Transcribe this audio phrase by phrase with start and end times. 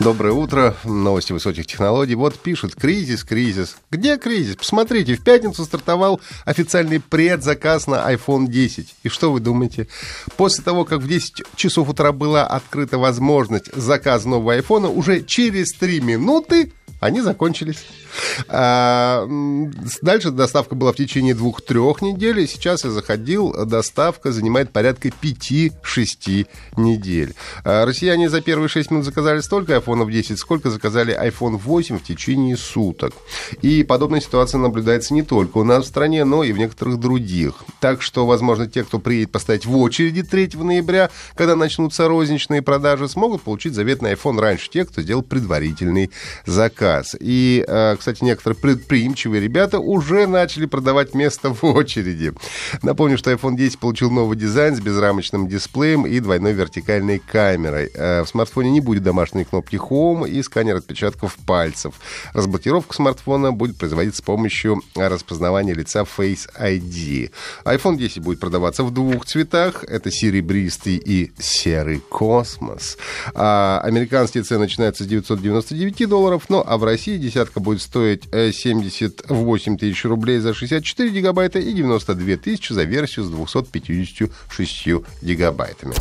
[0.00, 0.74] Доброе утро.
[0.84, 2.14] Новости высоких технологий.
[2.14, 3.76] Вот пишут, кризис, кризис.
[3.90, 4.56] Где кризис?
[4.56, 8.94] Посмотрите, в пятницу стартовал официальный предзаказ на iPhone 10.
[9.02, 9.88] И что вы думаете?
[10.38, 15.74] После того, как в 10 часов утра была открыта возможность заказа нового iPhone, уже через
[15.74, 17.84] 3 минуты они закончились.
[18.48, 19.26] А,
[20.02, 26.46] дальше доставка была в течение двух-трех недель, и сейчас я заходил, доставка занимает порядка 5-6
[26.76, 27.34] недель.
[27.64, 32.02] А, россияне за первые 6 минут заказали столько iPhone 10, сколько заказали iPhone 8 в
[32.02, 33.12] течение суток.
[33.62, 37.54] И подобная ситуация наблюдается не только у нас в стране, но и в некоторых других.
[37.80, 43.08] Так что, возможно, те, кто приедет поставить в очереди 3 ноября, когда начнутся розничные продажи,
[43.08, 46.10] смогут получить заветный iPhone раньше тех, кто сделал предварительный
[46.46, 47.16] заказ.
[47.18, 52.32] И а, кстати, некоторые предприимчивые ребята уже начали продавать место в очереди.
[52.82, 57.90] Напомню, что iPhone 10 получил новый дизайн с безрамочным дисплеем и двойной вертикальной камерой.
[57.94, 61.94] Э, в смартфоне не будет домашней кнопки Home и сканер отпечатков пальцев.
[62.32, 67.30] Разблокировка смартфона будет производиться с помощью распознавания лица Face ID.
[67.64, 69.84] iPhone 10 будет продаваться в двух цветах.
[69.84, 72.96] Это серебристый и серый космос.
[73.34, 79.76] А американские цены начинаются с 999 долларов, ну а в России десятка будет стоить 78
[79.76, 84.86] тысяч рублей за 64 гигабайта и 92 тысячи за версию с 256
[85.22, 85.94] гигабайтами.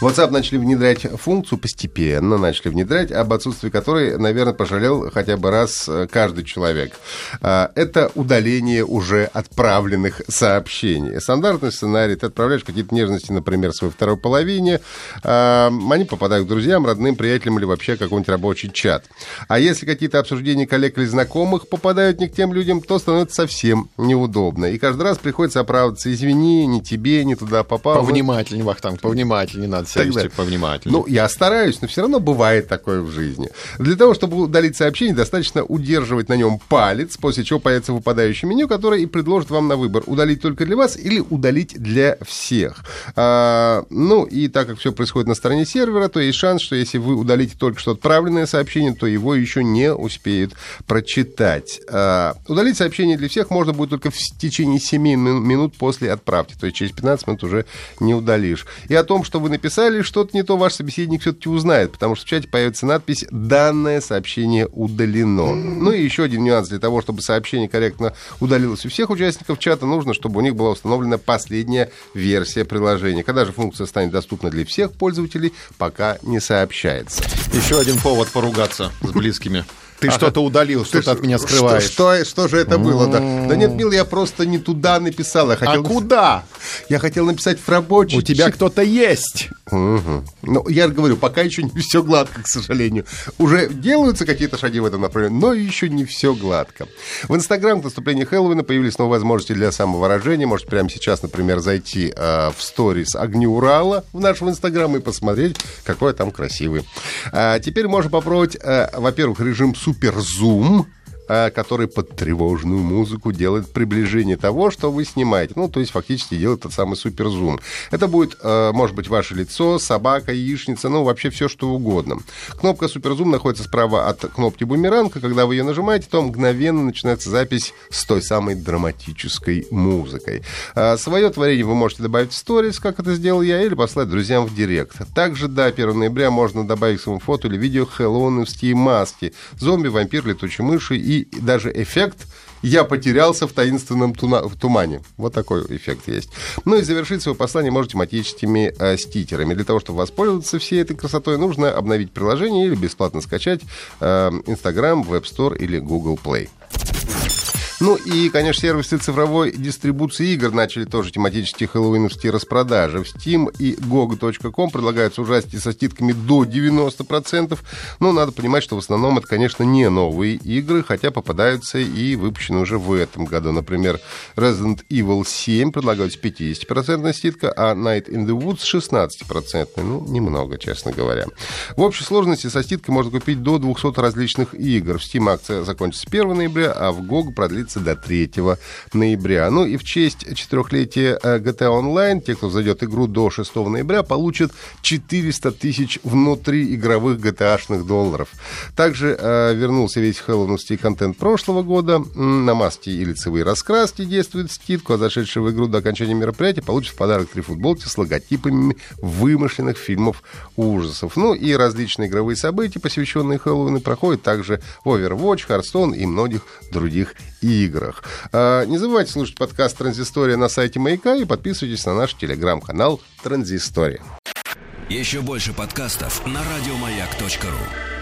[0.00, 5.88] WhatsApp начали внедрять функцию постепенно, начали внедрять, об отсутствии которой, наверное, пожалел хотя бы раз
[5.88, 6.94] э, каждый человек.
[7.40, 11.20] А, это удаление уже отправленных сообщений.
[11.20, 14.80] Стандартный сценарий, ты отправляешь какие-то нежности, например, своей второй половине,
[15.22, 19.04] а, они попадают к друзьям, родным, приятелям или вообще какой-нибудь рабочий чат.
[19.48, 23.88] А если какие-то обсуждения коллег или знакомых попадают не к тем людям, то становится совсем
[23.96, 24.66] неудобно.
[24.66, 28.04] И каждый раз приходится оправдываться, извини, не тебе, не туда попал.
[28.04, 30.98] Повнимательнее, Вахтанг, повнимательнее надо себя вести повнимательнее.
[30.98, 33.48] Ну, я стараюсь, но все равно бывает такое в жизни.
[33.78, 38.68] Для того, чтобы удалить сообщение, достаточно удерживать на нем палец, после чего появится выпадающее меню,
[38.68, 42.84] которое и предложит вам на выбор, удалить только для вас или удалить для всех.
[43.14, 46.98] А, ну, и так как все происходит на стороне сервера, то есть шанс, что если
[46.98, 50.54] вы удалите только что отправленное сообщение, то его еще не успеют
[50.86, 51.80] прочитать.
[51.90, 56.66] А, удалить сообщение для всех можно будет только в течение 7 минут после отправки, то
[56.66, 57.66] есть через 15 минут уже
[58.00, 58.66] не удалишь.
[58.88, 62.14] И о том, что вы написали, написали что-то не то, ваш собеседник все-таки узнает, потому
[62.14, 65.54] что в чате появится надпись «Данное сообщение удалено».
[65.54, 66.68] Ну и еще один нюанс.
[66.68, 70.70] Для того, чтобы сообщение корректно удалилось у всех участников чата, нужно, чтобы у них была
[70.70, 73.22] установлена последняя версия приложения.
[73.22, 77.22] Когда же функция станет доступна для всех пользователей, пока не сообщается.
[77.52, 79.64] Еще один повод поругаться с близкими.
[80.00, 81.84] Ты что-то удалил, что-то от меня скрываешь.
[81.84, 83.06] Что, что, что же это было?
[83.06, 83.18] Да?
[83.18, 85.50] да нет, мил, я просто не туда написал.
[85.50, 85.84] Я хотел...
[85.84, 86.44] А куда?
[86.88, 88.18] Я хотел написать в рабочий.
[88.18, 89.48] У тебя кто-то есть.
[89.70, 90.24] Угу.
[90.42, 93.04] Ну, я говорю, пока еще не все гладко, к сожалению.
[93.38, 96.86] Уже делаются какие-то шаги в этом направлении, но еще не все гладко.
[97.28, 100.46] В Инстаграм к наступлению Хэллоуина появились новые возможности для самовыражения.
[100.46, 105.56] Можете прямо сейчас, например, зайти э, в сторис Огни Урала в нашем Инстаграм и посмотреть,
[105.84, 106.86] какой там красивый.
[107.32, 110.86] А теперь можно попробовать, э, во-первых, режим суперзум,
[111.26, 115.54] который под тревожную музыку делает приближение того, что вы снимаете.
[115.56, 117.60] Ну, то есть фактически делает тот самый суперзум.
[117.90, 122.18] Это будет, а, может быть, ваше лицо, собака, яичница, ну, вообще все, что угодно.
[122.58, 125.20] Кнопка суперзум находится справа от кнопки бумеранга.
[125.20, 130.42] Когда вы ее нажимаете, то мгновенно начинается запись с той самой драматической музыкой.
[130.74, 134.46] А, свое творение вы можете добавить в сторис, как это сделал я, или послать друзьям
[134.46, 134.96] в директ.
[135.14, 139.32] Также до 1 ноября можно добавить к своему фото или видео хэллоуинские маски.
[139.58, 142.26] Зомби, вампир, летучие мыши и даже эффект
[142.62, 145.02] «я потерялся в таинственном туна- в тумане».
[145.16, 146.30] Вот такой эффект есть.
[146.64, 149.54] Ну и завершить свое послание можно тематическими э, стикерами.
[149.54, 153.62] Для того, чтобы воспользоваться всей этой красотой, нужно обновить приложение или бесплатно скачать
[154.00, 156.48] э, Instagram, Web Store или Google Play.
[157.78, 163.04] Ну и, конечно, сервисы цифровой дистрибуции игр начали тоже тематические хэллоуиновские распродажи.
[163.04, 167.58] В Steam и GOG.com предлагаются ужастики со скидками до 90%.
[168.00, 172.60] Но надо понимать, что в основном это, конечно, не новые игры, хотя попадаются и выпущены
[172.60, 173.52] уже в этом году.
[173.52, 174.00] Например,
[174.36, 179.68] Resident Evil 7 предлагают 50% скидка, а Night in the Woods 16%.
[179.76, 181.26] Ну, немного, честно говоря.
[181.76, 184.98] В общей сложности со скидкой можно купить до 200 различных игр.
[184.98, 188.30] В Steam акция закончится 1 ноября, а в GOG продлится продлится до 3
[188.92, 189.50] ноября.
[189.50, 194.52] Ну и в честь четырехлетия GTA Online, те, кто зайдет игру до 6 ноября, получат
[194.82, 198.28] 400 тысяч внутриигровых GTA-шных долларов.
[198.74, 201.98] Также э, вернулся весь хэллоуинский контент прошлого года.
[202.14, 206.94] На маски и лицевые раскраски действует скидку, а зашедшие в игру до окончания мероприятия получат
[206.94, 210.22] в подарок три футболки с логотипами вымышленных фильмов
[210.56, 211.16] ужасов.
[211.16, 217.14] Ну и различные игровые события, посвященные Хэллоуину, проходят также в Overwatch, Hearthstone и многих других
[217.64, 218.04] играх.
[218.32, 224.02] А, не забывайте слушать подкаст «Транзистория» на сайте Маяка и подписывайтесь на наш телеграм-канал «Транзистория».
[224.88, 227.95] Еще больше подкастов на радиомаяк.ру